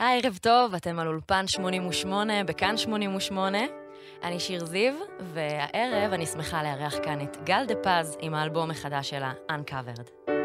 [0.00, 3.58] היי, ערב טוב, אתם על אולפן 88 בכאן 88.
[4.22, 9.10] אני שיר זיו, והערב אני שמחה לארח כאן את גל דה פז עם האלבום החדש
[9.10, 10.37] שלה, Uncovered.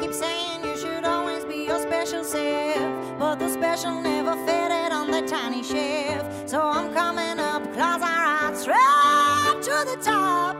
[0.00, 5.10] keep saying you should always be your special self, but the special never fitted on
[5.10, 6.48] the tiny shelf.
[6.48, 10.59] So I'm coming up closer, I right to the top.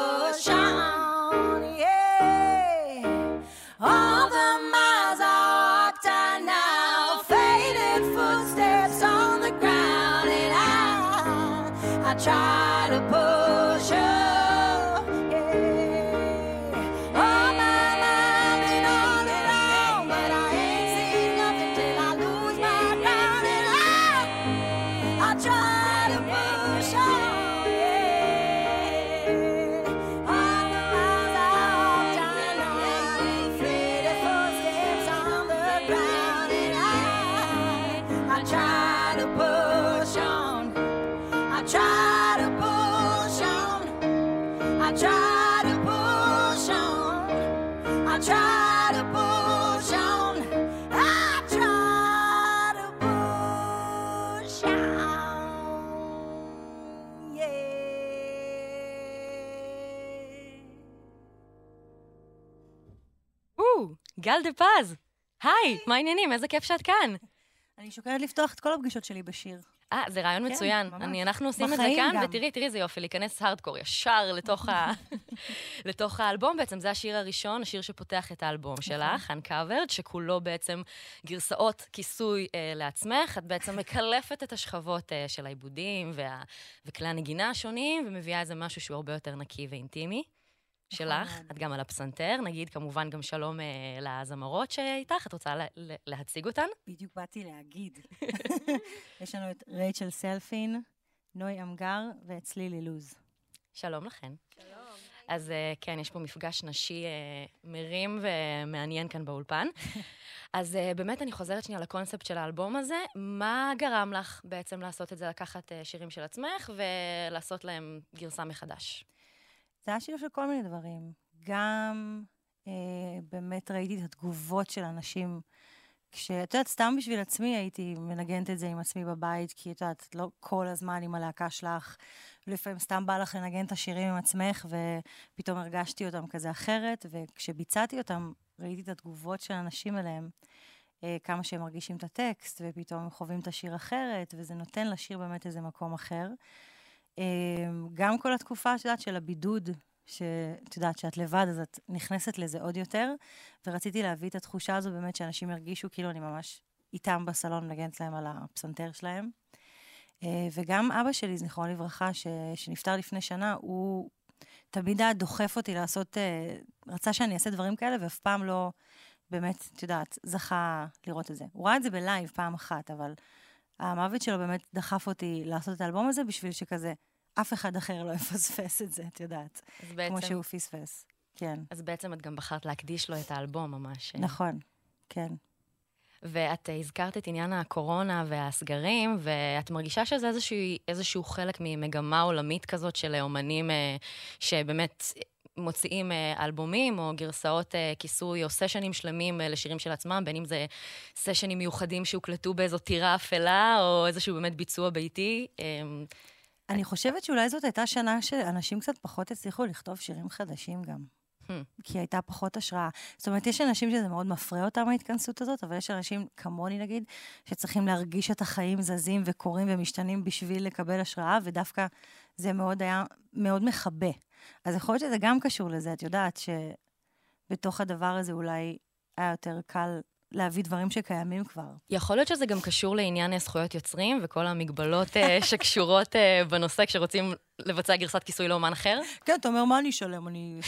[64.41, 64.95] גל דה פז,
[65.43, 66.31] היי, מה העניינים?
[66.31, 67.15] איזה כיף שאת כאן.
[67.77, 69.59] אני שוקלת לפתוח את כל הפגישות שלי בשיר.
[69.93, 70.89] אה, זה רעיון כן, מצוין.
[70.93, 72.23] אני, אנחנו עושים את זה כאן, גם.
[72.23, 74.91] ותראי, תראי איזה יופי, להיכנס הארדקור ישר לתוך, ה...
[75.89, 76.57] לתוך האלבום.
[76.57, 78.83] בעצם זה השיר הראשון, השיר שפותח את האלבום נכון.
[78.83, 80.81] שלך, Uncovered, שכולו בעצם
[81.25, 83.37] גרסאות כיסוי אה, לעצמך.
[83.37, 86.43] את בעצם מקלפת את השכבות אה, של העיבודים וה...
[86.85, 90.23] וכלי הנגינה השונים, ומביאה איזה משהו שהוא הרבה יותר נקי ואינטימי.
[90.91, 93.65] שלך, את גם על הפסנתר, נגיד כמובן גם שלום אה,
[94.01, 95.65] לזמרות שאיתך, את רוצה לה,
[96.07, 96.67] להציג אותן?
[96.87, 97.99] בדיוק באתי להגיד.
[99.21, 100.81] יש לנו את רייצ'ל סלפין,
[101.35, 103.15] נוי אמגר ואת צלילי לוז.
[103.73, 104.33] שלום לכן.
[104.49, 104.81] שלום.
[105.27, 109.67] אז uh, כן, יש פה מפגש נשי uh, מרים ומעניין כאן באולפן.
[110.53, 112.99] אז uh, באמת אני חוזרת שנייה לקונספט של האלבום הזה.
[113.15, 118.45] מה גרם לך בעצם לעשות את זה, לקחת uh, שירים של עצמך ולעשות להם גרסה
[118.45, 119.05] מחדש?
[119.85, 121.11] זה היה שיר של כל מיני דברים.
[121.45, 122.23] גם
[122.67, 122.73] אה,
[123.31, 125.41] באמת ראיתי את התגובות של אנשים.
[126.11, 130.15] כשאת יודעת, סתם בשביל עצמי הייתי מנגנת את זה עם עצמי בבית, כי את יודעת,
[130.15, 131.97] לא כל הזמן עם הלהקה שלך,
[132.47, 137.97] לפעמים סתם בא לך לנגן את השירים עם עצמך, ופתאום הרגשתי אותם כזה אחרת, וכשביצעתי
[137.97, 140.29] אותם, ראיתי את התגובות של האנשים אליהם,
[141.03, 145.17] אה, כמה שהם מרגישים את הטקסט, ופתאום הם חווים את השיר אחרת, וזה נותן לשיר
[145.17, 146.27] באמת איזה מקום אחר.
[147.19, 147.23] אה,
[147.93, 149.69] גם כל התקופה, את יודעת, של הבידוד
[150.05, 153.13] שאת יודעת שאת לבד, אז את נכנסת לזה עוד יותר,
[153.67, 156.61] ורציתי להביא את התחושה הזו באמת שאנשים ירגישו כאילו אני ממש
[156.93, 159.29] איתם בסלון מנגנת להם על הפסנתר שלהם.
[160.23, 162.27] אה, וגם אבא שלי, זיכרונו לברכה, ש...
[162.55, 164.09] שנפטר לפני שנה, הוא
[164.69, 166.55] תמיד היה דוחף אותי לעשות, אה,
[166.87, 168.71] רצה שאני אעשה דברים כאלה, ואף פעם לא
[169.29, 171.45] באמת, את יודעת, זכה לראות את זה.
[171.53, 173.13] הוא ראה את זה בלייב פעם אחת, אבל
[173.79, 176.93] המוות שלו באמת דחף אותי לעשות את האלבום הזה בשביל שכזה,
[177.35, 179.61] אף אחד אחר לא יפספס את זה, את יודעת.
[179.95, 180.15] בעצם...
[180.17, 181.59] כמו שהוא פספס, כן.
[181.71, 184.15] אז בעצם את גם בחרת להקדיש לו את האלבום ממש.
[184.15, 184.59] נכון,
[185.09, 185.33] כן.
[186.23, 190.57] ואת הזכרת את עניין הקורונה והסגרים, ואת מרגישה שזה איזשהו,
[190.87, 193.95] איזשהו חלק ממגמה עולמית כזאת של אומנים אה,
[194.39, 195.03] שבאמת
[195.57, 200.45] מוציאים אה, אלבומים או גרסאות אה, כיסוי או סשנים שלמים לשירים של עצמם, בין אם
[200.45, 200.65] זה
[201.15, 205.47] סשנים מיוחדים שהוקלטו באיזו טירה אפלה, או איזשהו באמת ביצוע ביתי.
[206.69, 211.21] אני חושבת שאולי זאת הייתה שנה שאנשים קצת פחות הצליחו לכתוב שירים חדשים גם.
[211.47, 211.53] Hmm.
[211.83, 212.89] כי הייתה פחות השראה.
[213.17, 217.03] זאת אומרת, יש אנשים שזה מאוד מפרה אותם, ההתכנסות הזאת, אבל יש אנשים, כמוני נגיד,
[217.45, 221.85] שצריכים להרגיש את החיים זזים וקורים ומשתנים בשביל לקבל השראה, ודווקא
[222.37, 224.11] זה מאוד היה מאוד מכבה.
[224.65, 226.39] אז יכול להיות שזה גם קשור לזה, את יודעת
[227.49, 228.77] שבתוך הדבר הזה אולי
[229.17, 229.99] היה יותר קל
[230.31, 231.67] להביא דברים שקיימים כבר.
[231.89, 237.33] יכול להיות שזה גם קשור לעניין זכויות יוצרים וכל המגבלות אה, שקשורות אה, בנושא כשרוצים
[237.59, 239.01] לבצע גרסת כיסוי לאומן אחר?
[239.25, 240.27] כן, אתה אומר, מה אני אשלם?
[240.27, 240.59] אני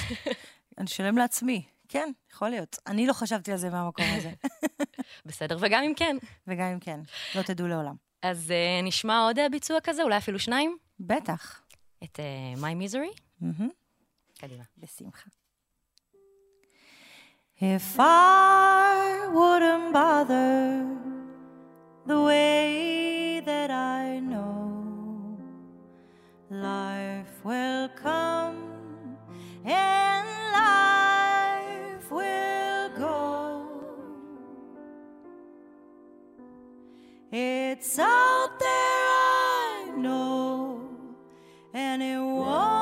[0.85, 1.63] אשלם לעצמי.
[1.89, 2.77] כן, יכול להיות.
[2.87, 4.31] אני לא חשבתי על זה מהמקום הזה.
[5.25, 6.17] בסדר, וגם אם כן.
[6.47, 6.99] וגם אם כן,
[7.35, 7.95] לא תדעו לעולם.
[8.21, 10.77] אז uh, נשמע עוד ביצוע כזה, אולי אפילו שניים?
[10.99, 11.61] בטח.
[12.03, 13.21] את uh, My Misery?
[13.42, 13.68] Mm-hmm.
[14.38, 14.64] קדימה.
[14.78, 15.30] בשמחה.
[17.60, 20.86] If I wouldn't bother
[22.06, 24.58] the way that I know
[26.50, 28.58] life will come
[29.64, 30.26] and
[30.62, 33.18] life will go.
[37.32, 40.80] It's out there, I know,
[41.74, 42.81] and it won't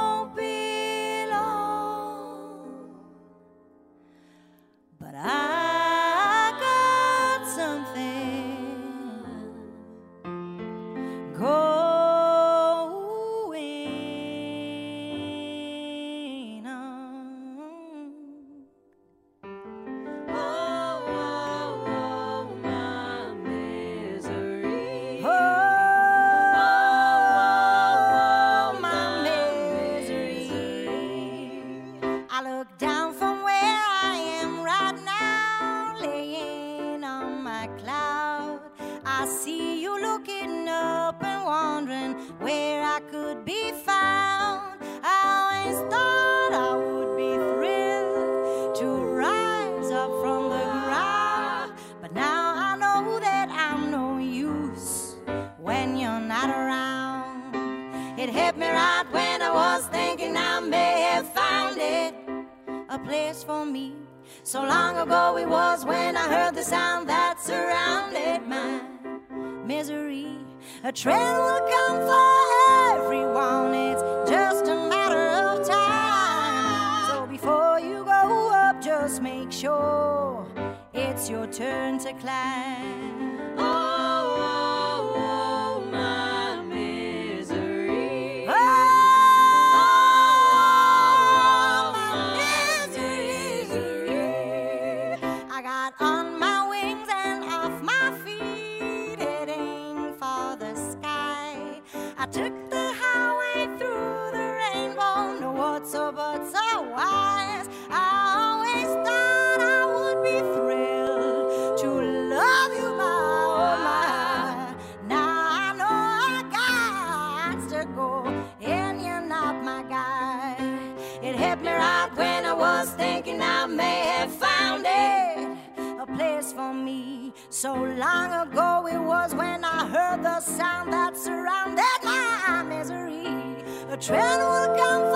[70.92, 73.74] A trend will come for everyone.
[73.74, 77.08] It's just a matter of time.
[77.08, 80.46] So before you go up, just make sure
[80.94, 83.31] it's your turn to climb.
[130.42, 133.64] Sound that surrounded my misery.
[133.92, 135.11] A trend will come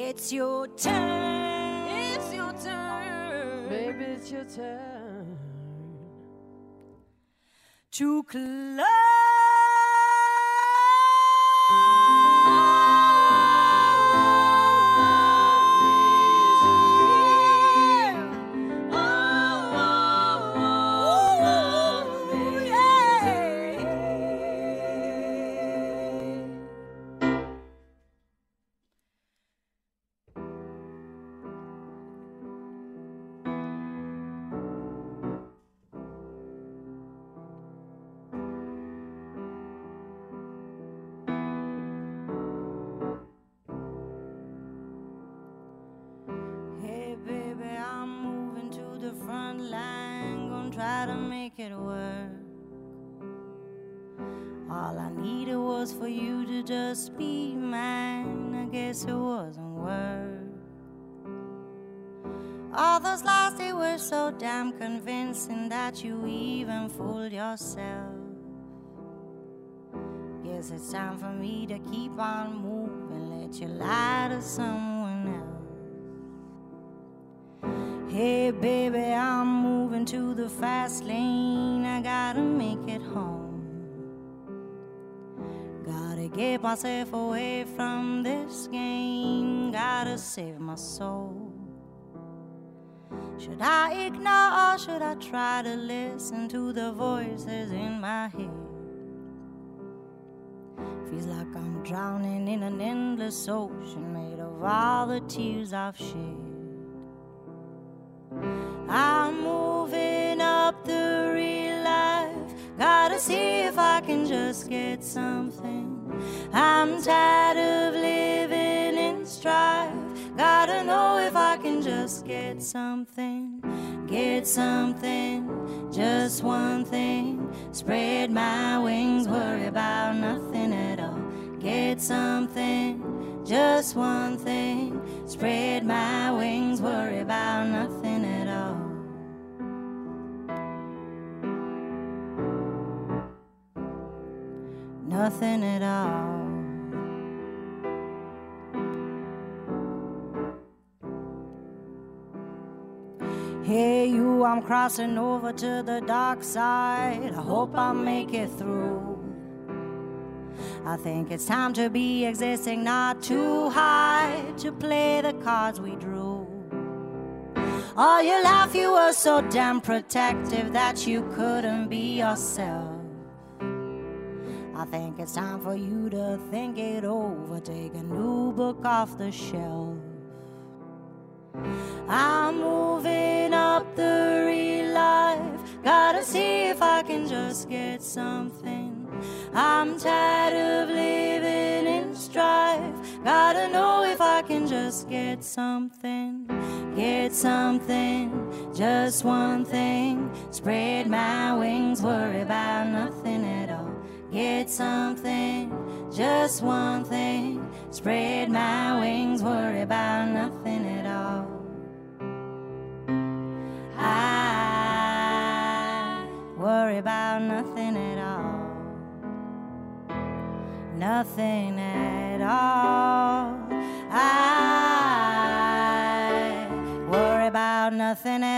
[0.00, 1.88] it's your turn.
[1.88, 3.68] It's your turn.
[3.68, 5.38] Baby, it's your turn.
[7.90, 9.07] to climb.
[51.58, 52.30] Make it work.
[54.70, 58.54] All I needed was for you to just be mine.
[58.54, 60.38] I guess it wasn't work.
[62.74, 68.14] All those lies, they were so damn convincing that you even fooled yourself.
[70.44, 73.40] Guess it's time for me to keep on moving.
[73.40, 74.97] Let you lie to someone
[78.08, 81.84] Hey, baby, I'm moving to the fast lane.
[81.84, 83.60] I gotta make it home.
[85.84, 89.72] Gotta get myself away from this game.
[89.72, 91.52] Gotta save my soul.
[93.38, 98.50] Should I ignore or should I try to listen to the voices in my head?
[101.10, 106.47] Feels like I'm drowning in an endless ocean made of all the tears I've shed.
[113.18, 116.48] See if I can just get something.
[116.52, 119.92] I'm tired of living in strife.
[120.36, 123.60] Gotta know if I can just get something.
[124.06, 127.52] Get something, just one thing.
[127.72, 131.20] Spread my wings, worry about nothing at all.
[131.58, 135.02] Get something, just one thing.
[135.26, 137.97] Spread my wings, worry about nothing
[145.28, 146.38] Nothing at all.
[153.62, 157.34] Hey, you, I'm crossing over to the dark side.
[157.36, 159.22] I hope I make it through.
[160.86, 165.94] I think it's time to be existing, not too high to play the cards we
[165.96, 166.46] drew.
[167.98, 172.97] All your life, you were so damn protective that you couldn't be yourself.
[174.78, 179.18] I think it's time for you to think it over, take a new book off
[179.18, 179.96] the shelf.
[182.06, 185.82] I'm moving up the real life.
[185.82, 189.08] Gotta see if I can just get something.
[189.52, 192.94] I'm tired of living in strife.
[193.24, 196.46] Gotta know if I can just get something.
[196.94, 198.30] Get something,
[198.72, 200.30] just one thing.
[200.52, 203.97] Spread my wings, worry about nothing at all.
[204.30, 205.72] Get something,
[206.14, 207.66] just one thing.
[207.90, 211.48] Spread my wings, worry about nothing at all.
[213.96, 214.68] I
[216.58, 218.68] worry about nothing at all.
[220.98, 223.56] Nothing at all.
[224.10, 225.08] I
[227.10, 228.57] worry about nothing at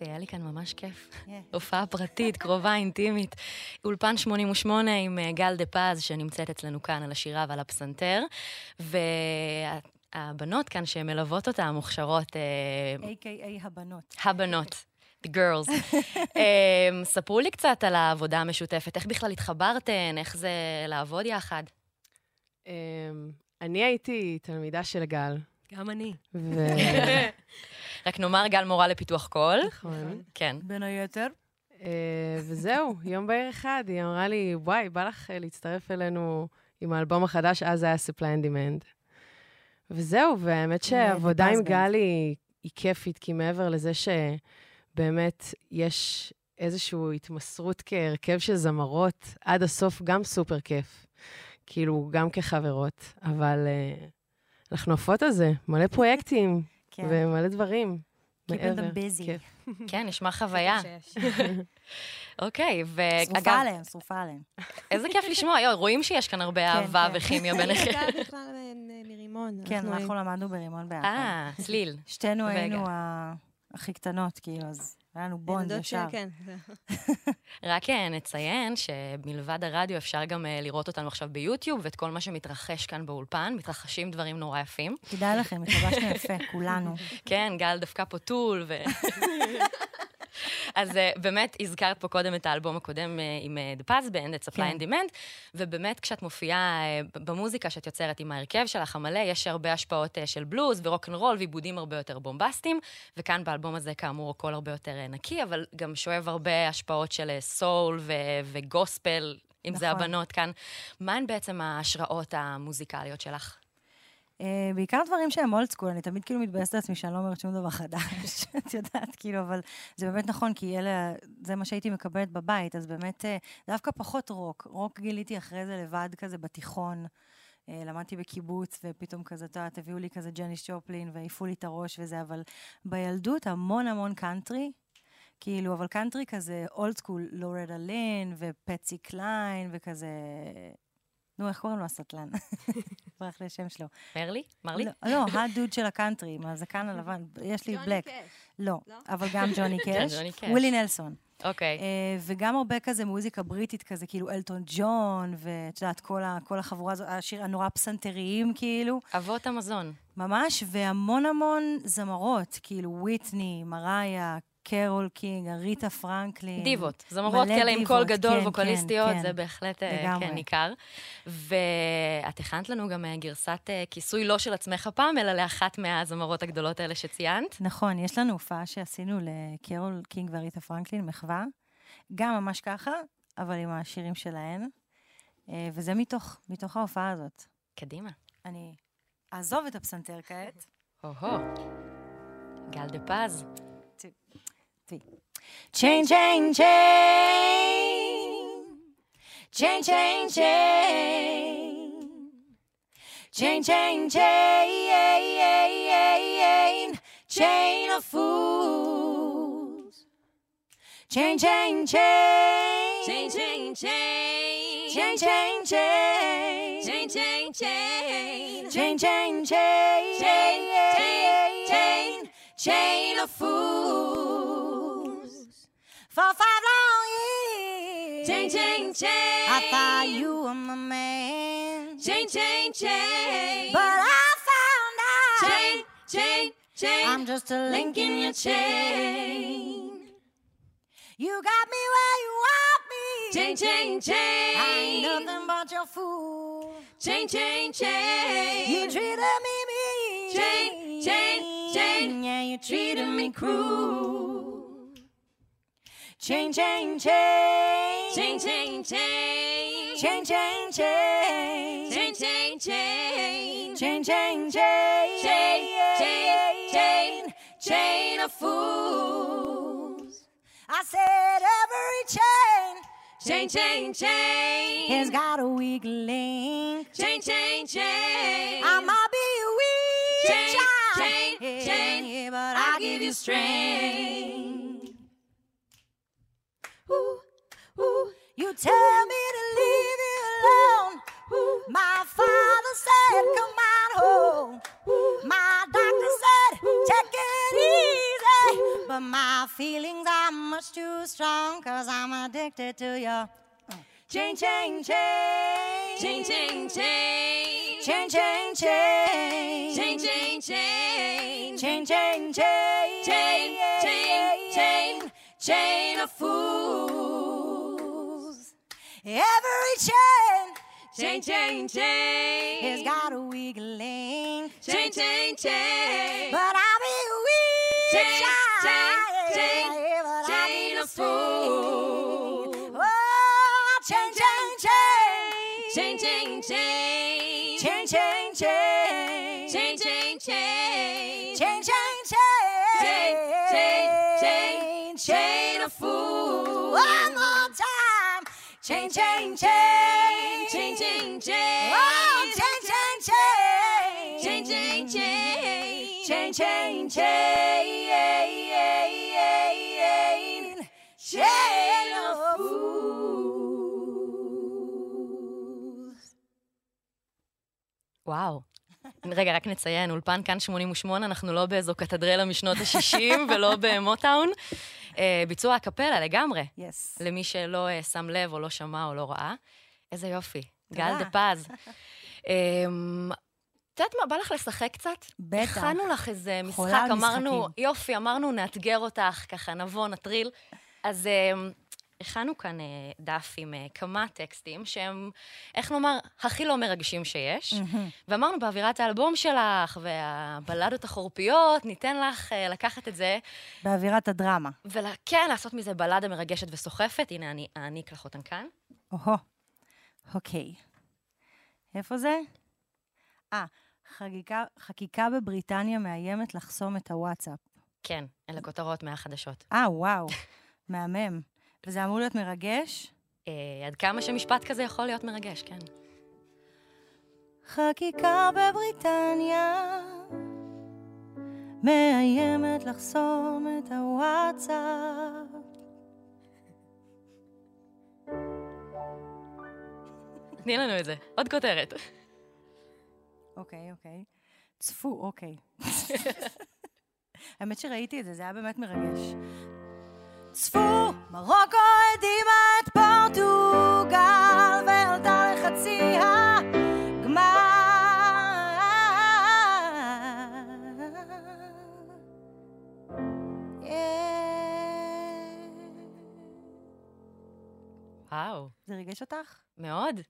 [0.00, 1.10] יופי, היה לי כאן ממש כיף.
[1.52, 3.36] הופעה פרטית, קרובה, אינטימית.
[3.84, 8.22] אולפן 88 עם אה, גל דה פז, שנמצאת אצלנו כאן על השירה ועל הפסנתר.
[8.80, 12.36] והבנות כאן שמלוות אותה, המוכשרות...
[13.02, 13.66] A.K.A.
[13.66, 14.16] הבנות.
[14.24, 14.84] הבנות.
[15.26, 15.68] The girls.
[15.68, 20.50] um, ספרו לי קצת על העבודה המשותפת, איך בכלל התחברתן, איך זה
[20.88, 21.62] לעבוד יחד.
[22.64, 22.68] Um,
[23.60, 25.36] אני הייתי תלמידה של גל.
[25.74, 26.12] גם אני.
[26.34, 26.66] ו...
[28.06, 29.60] רק נאמר, גל מורה לפיתוח קול.
[29.66, 30.22] נכון.
[30.34, 30.56] כן.
[30.62, 31.26] בין היתר.
[31.70, 31.80] Uh,
[32.38, 36.48] וזהו, יום בהיר אחד, היא אמרה לי, וואי, בא לך אה, להצטרף אלינו
[36.80, 38.84] עם האלבום החדש, אז היה Supply and Demand.
[39.90, 47.82] וזהו, והאמת שהעבודה עם גל היא, היא כיפית, כי מעבר לזה שבאמת יש איזושהי התמסרות
[47.86, 51.06] כהרכב של זמרות, עד הסוף גם סופר כיף.
[51.66, 54.04] כאילו, גם כחברות, אבל uh,
[54.72, 56.62] אנחנו עפות על זה, מלא פרויקטים
[56.98, 57.06] כן.
[57.10, 57.98] ומלא דברים.
[58.52, 59.24] Keeping them busy.
[59.24, 59.42] כיף.
[59.90, 60.80] כן, נשמע חוויה.
[62.42, 63.34] אוקיי, ואגב...
[63.34, 64.40] שרופה עליהם, שרופה עליהם.
[64.90, 67.16] איזה כיף לשמוע, יואו, רואים שיש כאן הרבה אהבה כן.
[67.16, 67.90] וכימיה ביניכם.
[67.98, 68.52] אני בכלל
[69.06, 69.60] מרימון.
[69.64, 71.04] כן, אנחנו למדנו ברימון ביחד.
[71.04, 71.96] אה, צליל.
[72.06, 72.84] שתינו היינו
[73.74, 76.04] הכי קטנות, כאילו, אז היה לנו בונד ישר.
[76.10, 76.28] כן.
[77.72, 83.06] רק נציין שמלבד הרדיו אפשר גם לראות אותנו עכשיו ביוטיוב, ואת כל מה שמתרחש כאן
[83.06, 84.96] באולפן, מתרחשים דברים נורא יפים.
[85.10, 86.94] כדאי לכם, התלבשנו יפה, כולנו.
[87.28, 88.74] כן, גל דווקא פה טול, ו...
[90.74, 94.34] אז uh, באמת, הזכרת פה קודם את האלבום הקודם uh, עם uh, The Paz Band,
[94.34, 95.12] את Supply and Demand,
[95.54, 96.82] ובאמת, כשאת מופיעה
[97.14, 101.36] במוזיקה שאת יוצרת עם ההרכב שלך המלא, יש הרבה השפעות של בלוז ורוק אנד רול
[101.36, 102.80] ועיבודים הרבה יותר בומבסטיים,
[103.16, 108.00] וכאן באלבום הזה, כאמור, הכל הרבה יותר נקי, אבל גם שואב הרבה השפעות של סול
[108.52, 109.80] וגוספל, אם נכון.
[109.80, 110.50] זה הבנות כאן.
[111.00, 113.56] מהן בעצם ההשראות המוזיקליות שלך?
[114.38, 117.54] Uh, בעיקר דברים שהם old school, אני תמיד כאילו מתבאסת לעצמי שאני לא אומרת שום
[117.54, 119.60] דבר חדש, את יודעת, כאילו, אבל
[119.96, 124.30] זה באמת נכון, כי אלה, זה מה שהייתי מקבלת בבית, אז באמת, uh, דווקא פחות
[124.30, 124.66] רוק.
[124.70, 127.06] רוק גיליתי אחרי זה לבד כזה בתיכון.
[127.06, 131.64] Uh, למדתי בקיבוץ, ופתאום כזה, את יודעת, הביאו לי כזה ג'ניס ג'ופלין, והעיפו לי את
[131.64, 132.42] הראש וזה, אבל
[132.84, 134.72] בילדות המון המון קאנטרי,
[135.40, 140.08] כאילו, אבל קאנטרי כזה old school, לורטה לין, ופטסי קליין, וכזה...
[141.38, 142.28] נו, איך קוראים לו הסטלן?
[143.20, 143.86] ברח לי השם שלו.
[144.16, 144.42] מרלי?
[144.64, 144.84] מרלי?
[144.84, 147.24] לא, לא, הדוד של הקאנטרי, עם הזקן הלבן.
[147.42, 148.08] יש לי black.
[148.58, 150.14] לא, אבל גם ג'וני קאש.
[150.14, 150.50] ג'וני קאש.
[150.50, 151.14] ווילי נלסון.
[151.44, 151.78] אוקיי.
[152.20, 156.00] וגם הרבה כזה מוזיקה בריטית כזה, כאילו אלטון ג'ון, ואת יודעת,
[156.44, 159.00] כל החבורה הזאת, השיר הנורא פסנתריים, כאילו.
[159.14, 159.92] אבות המזון.
[160.16, 164.38] ממש, והמון המון זמרות, כאילו וויטני, מריה,
[164.70, 166.64] קרול קינג, אריתה פרנקלין.
[166.64, 167.04] דיוות.
[167.08, 170.26] זמרות כאלה עם קול גדול, כן, ווקליסטיות, כן, זה בהחלט לגמרי.
[170.26, 170.72] כן, ניכר.
[171.26, 176.94] ואת הכנת לנו גם גרסת כיסוי לא של עצמך הפעם, אלא לאחת מהזמרות הגדולות האלה
[176.94, 177.56] שציינת.
[177.60, 181.44] נכון, יש לנו הופעה שעשינו לקרול קינג ואריתה פרנקלין, מחווה.
[182.14, 182.92] גם ממש ככה,
[183.38, 184.68] אבל עם השירים שלהן.
[185.72, 187.44] וזה מתוך, מתוך ההופעה הזאת.
[187.74, 188.10] קדימה.
[188.44, 188.74] אני
[189.34, 190.66] אעזוב את הפסנתר כעת.
[191.02, 191.38] הו-הו.
[192.70, 193.44] גל דה פז.
[194.90, 196.64] Chain, chain, chain.
[199.52, 202.30] Chain, chain, chain.
[203.30, 204.48] Chain, chain, chain.
[207.28, 210.06] Chain of fools.
[211.10, 213.04] Chain, chain, chain.
[213.04, 214.90] Chain, chain, chain.
[214.90, 216.82] Chain, chain, chain.
[216.82, 218.70] Chain, chain, chain.
[218.70, 220.18] Chain, chain, chain.
[220.18, 222.30] Chain, chain, chain.
[222.56, 224.27] Chain of fools.
[226.18, 228.26] For five long years.
[228.26, 229.48] Chain, chain, chain.
[229.48, 232.00] I thought you were my man.
[232.00, 233.72] Chain, chain, chain.
[233.72, 235.48] But I found out.
[235.48, 237.06] Chain, chain, chain.
[237.06, 240.08] I'm just a link in your chain.
[241.18, 243.32] You got me where you want me.
[243.38, 244.56] Chain, chain, chain.
[244.58, 246.74] I ain't nothing but your fool.
[246.98, 248.68] Chain, chain, chain.
[248.68, 250.34] You treated me mean.
[250.34, 252.24] Chain, chain, chain.
[252.24, 254.57] Yeah, you treated me cruel.
[256.28, 258.12] Chain, chain, chain.
[258.14, 259.96] Chain, chain, chain.
[259.96, 261.90] Chain, chain, chain.
[261.90, 263.74] Chain, chain, chain.
[263.74, 265.22] Chain, chain, chain.
[265.22, 267.34] Chain, chain, chain.
[267.58, 270.22] Chain of fools.
[270.68, 272.82] I said every chain
[273.24, 274.90] Chain, chain, chain.
[274.90, 276.92] has got a weak link.
[276.92, 278.62] Chain, chain, chain.
[278.66, 282.04] I might be a weak Chain, child, chain, chain.
[282.04, 284.57] yeah, but I'll give you strength.
[288.58, 291.00] Tell me to leave you alone.
[291.68, 294.60] My father said, come on home.
[295.24, 298.62] My doctor said, take it easy.
[298.88, 303.28] But my feelings are much too strong, cause I'm addicted to your
[304.08, 305.98] chain, chain, chain.
[306.00, 307.82] Chain, chain, chain.
[307.82, 309.76] Chain, chain, chain.
[309.76, 311.58] Chain, chain, chain.
[311.58, 313.04] Chain, chain, chain.
[313.04, 315.12] Chain, chain, chain.
[315.40, 317.57] Chain of fools.
[319.10, 319.24] Every
[319.78, 320.54] chain
[320.94, 322.62] Chain, chain, chain.
[322.62, 324.52] has got a weak link.
[324.60, 326.30] Chain, chain, chain.
[326.30, 326.92] But I'll be
[327.24, 327.90] weak.
[327.90, 329.68] Chain, chain, chain.
[329.70, 332.56] but I'll Chain be of fools.
[332.76, 335.72] Oh, chain, chain, chain.
[335.74, 337.58] Chain, chain, chain.
[337.58, 339.48] Chain, chain, chain.
[339.48, 341.34] Chain, chain, chain.
[341.34, 341.96] Chain, chain,
[342.82, 343.16] Chain,
[343.50, 344.96] chain, chain.
[344.98, 346.72] Chain of fools.
[346.74, 347.17] One
[348.68, 350.46] Chain, chain, chain.
[350.52, 351.72] Chain, chain, chain.
[351.72, 354.20] Oh, chain, chain, chain.
[354.22, 356.04] Chain, chain, chain.
[356.08, 357.28] Chain, chain, chain.
[361.10, 363.68] Chain of fools.
[368.06, 368.40] וואו.
[369.06, 374.30] רגע, רק נציין, אולפן כאן 88, אנחנו לא באיזו קתדרלה משנות ה-60 ולא במוטאון.
[374.98, 376.98] אה, ביצוע הקפלה לגמרי, יס.
[377.00, 379.34] למי שלא אה, שם לב או לא שמע או לא ראה.
[379.92, 380.42] איזה יופי.
[380.72, 380.92] גל.
[380.98, 381.48] דה פז.
[382.28, 383.10] אמ,
[383.74, 385.04] את יודעת מה, בא לך לשחק קצת?
[385.18, 385.58] בטח.
[385.58, 387.64] הכנו לך איזה משחק, אמרנו, משחקים.
[387.64, 390.30] יופי, אמרנו, נאתגר אותך, ככה נבוא, נטריל.
[390.84, 391.52] אז אמ,
[392.00, 392.66] הכנו כאן אה,
[393.00, 395.10] דף עם אה, כמה טקסטים שהם,
[395.54, 397.54] איך נאמר, הכי לא מרגשים שיש.
[398.08, 403.18] ואמרנו, באווירת האלבום שלך והבלדות החורפיות, ניתן לך אה, לקחת את זה,
[403.62, 404.50] באווירת הדרמה.
[404.64, 407.06] וכן, לעשות מזה בלדה מרגשת וסוחפת.
[407.10, 408.46] הנה, אני אעניק לך אותן כאן.
[408.92, 409.16] אוהו.
[410.14, 410.54] אוקיי.
[411.74, 412.18] איפה זה?
[413.32, 413.44] אה,
[413.96, 417.38] חקיקה, חקיקה בבריטניה מאיימת לחסום את הוואטסאפ.
[417.82, 419.44] כן, אלה כותרות מהחדשות.
[419.52, 420.06] אה, וואו.
[420.68, 421.20] מהמם.
[421.66, 422.94] וזה אמור להיות מרגש?
[423.28, 425.58] אה, עד כמה שמשפט כזה יכול להיות מרגש, כן.
[427.46, 429.80] חקיקה בבריטניה
[431.62, 435.38] מאיימת לחסום את הוואטסאפ.
[440.42, 440.94] תני לנו את זה.
[441.16, 441.74] עוד כותרת.
[443.36, 444.04] אוקיי, אוקיי.
[444.58, 445.36] צפו, אוקיי.
[447.40, 449.14] האמת שראיתי את זה, זה היה באמת מרגש.
[450.32, 451.58] צפו, מרוקו
[451.94, 457.20] הדהימה את פורטוגל ועלתה לחצי הגמר.
[463.64, 464.08] אה,
[468.12, 469.38] וואו, זה ריגש אותך?
[469.58, 470.00] מאוד.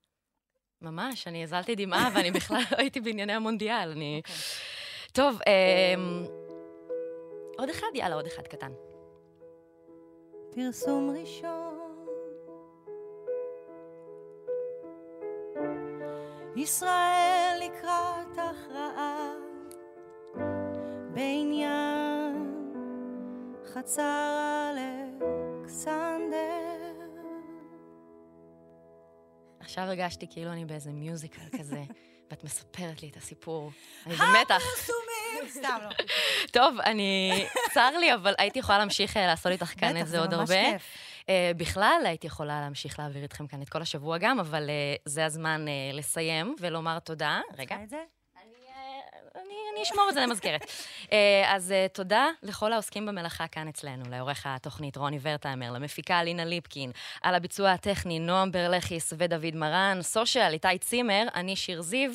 [0.82, 3.90] ממש, אני הזלתי דמעה ואני בכלל לא הייתי בענייני המונדיאל.
[3.90, 4.22] אני...
[4.24, 4.34] אוקיי.
[5.12, 6.26] טוב, אמ,
[7.58, 7.86] עוד אחד?
[7.94, 8.72] יאללה, עוד אחד קטן.
[10.58, 12.06] פרסום ראשון.
[16.56, 19.32] ישראל לקראת הכרעה
[21.14, 22.62] בעניין
[23.74, 24.74] חצר
[25.64, 26.36] אלכסנדר.
[29.60, 31.82] עכשיו הרגשתי כאילו אני באיזה מיוזיקל כזה,
[32.30, 33.70] ואת מספרת לי את הסיפור.
[34.06, 34.54] אני במתח.
[34.54, 35.17] הפרסומים!
[35.48, 36.04] סתם לא.
[36.52, 37.44] טוב, אני...
[37.70, 40.34] צר לי, אבל הייתי יכולה להמשיך אה, לעשות איתך כאן בטח, את זה זה עוד
[40.34, 40.72] ממש הרבה.
[40.72, 40.82] כיף.
[41.28, 45.24] אה, בכלל, הייתי יכולה להמשיך להעביר איתכם כאן את כל השבוע גם, אבל אה, זה
[45.24, 47.40] הזמן לסיים ולומר תודה.
[47.58, 47.76] רגע.
[47.86, 48.02] זה?
[49.74, 50.60] אני, אשמור את זה למסגרת.
[51.12, 56.90] אה, אז תודה לכל העוסקים במלאכה כאן אצלנו, לעורך התוכנית רוני ורטהיימר, למפיקה לינה ליפקין,
[57.22, 62.10] על הביצוע הטכני נועם ברלכיס ודוד מרן, סושיאל איתי צימר, אני שיר זיו.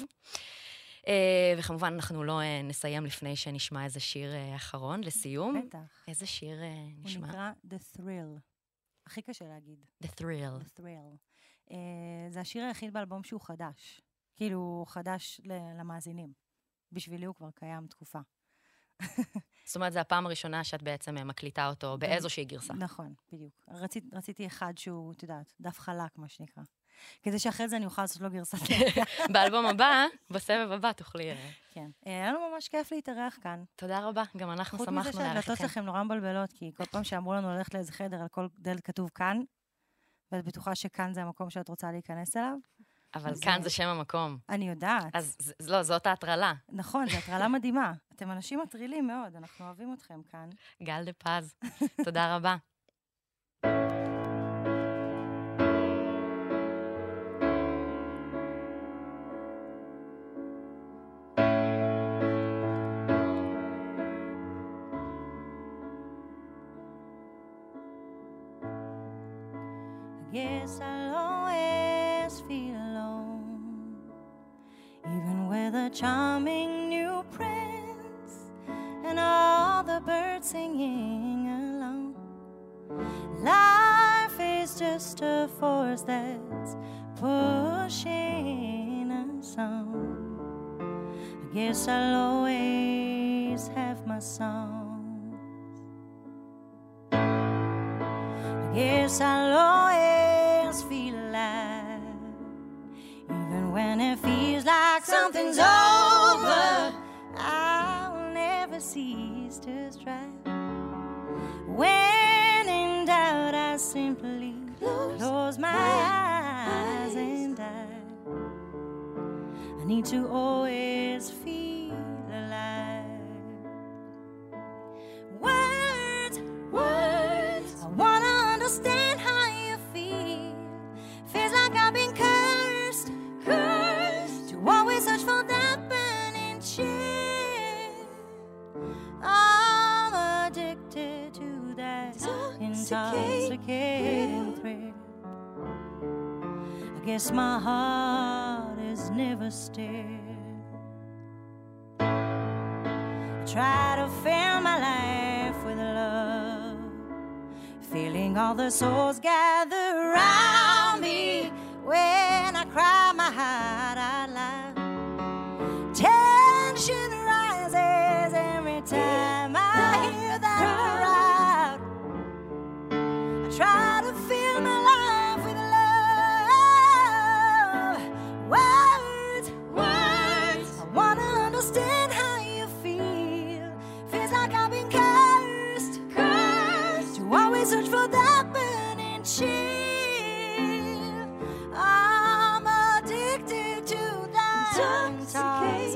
[1.08, 5.62] אה, וכמובן, אנחנו לא אה, נסיים לפני שנשמע איזה שיר אה, אחרון לסיום.
[5.68, 6.04] בטח.
[6.08, 7.28] איזה שיר אה, הוא נשמע?
[7.28, 8.40] נקרא The Thrill.
[9.06, 9.86] הכי קשה להגיד.
[10.04, 10.64] The Thrill.
[10.64, 11.18] The Thrill.
[11.70, 11.74] Uh,
[12.30, 14.02] זה השיר היחיד באלבום שהוא חדש.
[14.36, 15.42] כאילו, חדש
[15.80, 16.34] למאזינים.
[16.92, 18.20] בשבילי הוא כבר קיים תקופה.
[19.66, 22.74] זאת אומרת, זו הפעם הראשונה שאת בעצם מקליטה אותו באיזושהי גרסה.
[22.74, 23.54] נכון, בדיוק.
[23.68, 26.64] רצית, רציתי אחד שהוא, את יודעת, דף חלק, מה שנקרא.
[27.24, 29.02] כדי שאחרי זה אני אוכל לעשות לו גרסת להקה.
[29.34, 31.32] באלבום הבא, בסבב הבא תוכלי...
[31.32, 31.88] אה, כן.
[32.08, 33.64] אה, היה לנו ממש כיף להתארח כאן.
[33.76, 35.68] תודה רבה, גם אנחנו חוץ מזה שמחנו לארח שהדלתות איתכם.
[35.68, 39.10] שלכם נורא מבלבלות, כי כל פעם שאמרו לנו ללכת לאיזה חדר, על כל דלת כתוב
[39.16, 39.40] כאן,
[40.32, 42.56] ואת בטוחה שכאן זה המקום שאת רוצה להיכנס אליו?
[43.16, 44.38] אבל כאן אה, זה שם המקום.
[44.50, 45.16] אני יודעת.
[45.16, 46.54] אז לא, זאת ההטרלה.
[46.70, 47.94] נכון, זו הטרלה מדהימה.
[48.16, 50.50] אתם אנשים מטרילים מאוד, אנחנו אוהבים אתכם כאן.
[50.84, 51.56] גל דה פז,
[52.06, 52.56] תודה רבה.
[70.84, 73.96] I'll always feel alone,
[75.06, 78.52] even with a charming new prince
[79.06, 82.16] and all the birds singing along.
[83.42, 86.76] Life is just a force that's
[87.16, 90.04] pushing us on.
[90.82, 95.40] I guess I'll always have my songs.
[97.12, 99.22] I guess
[105.14, 106.92] something's over.
[107.38, 110.46] I'll never cease to strive.
[111.68, 118.02] When in doubt, I simply close, my eyes and die.
[119.82, 121.94] I need to always feel
[122.32, 123.06] alive.
[125.40, 126.40] Words,
[126.72, 127.70] words.
[127.84, 130.56] I wanna understand how you feel.
[131.28, 132.03] Feels like I've been
[142.94, 144.94] intoxicating thrill.
[146.96, 149.86] I guess my heart is never still.
[152.00, 156.78] I try to fill my life with love,
[157.92, 161.52] feeling all the souls gather around me
[161.84, 164.63] when I cry my heart out loud.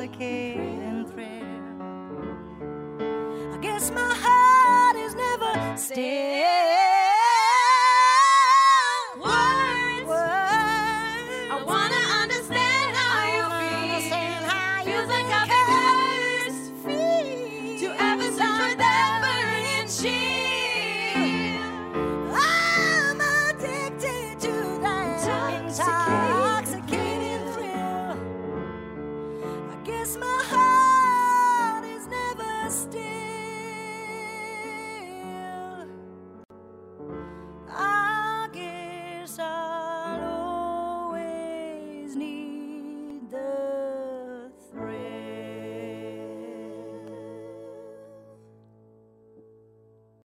[0.07, 0.46] complicated.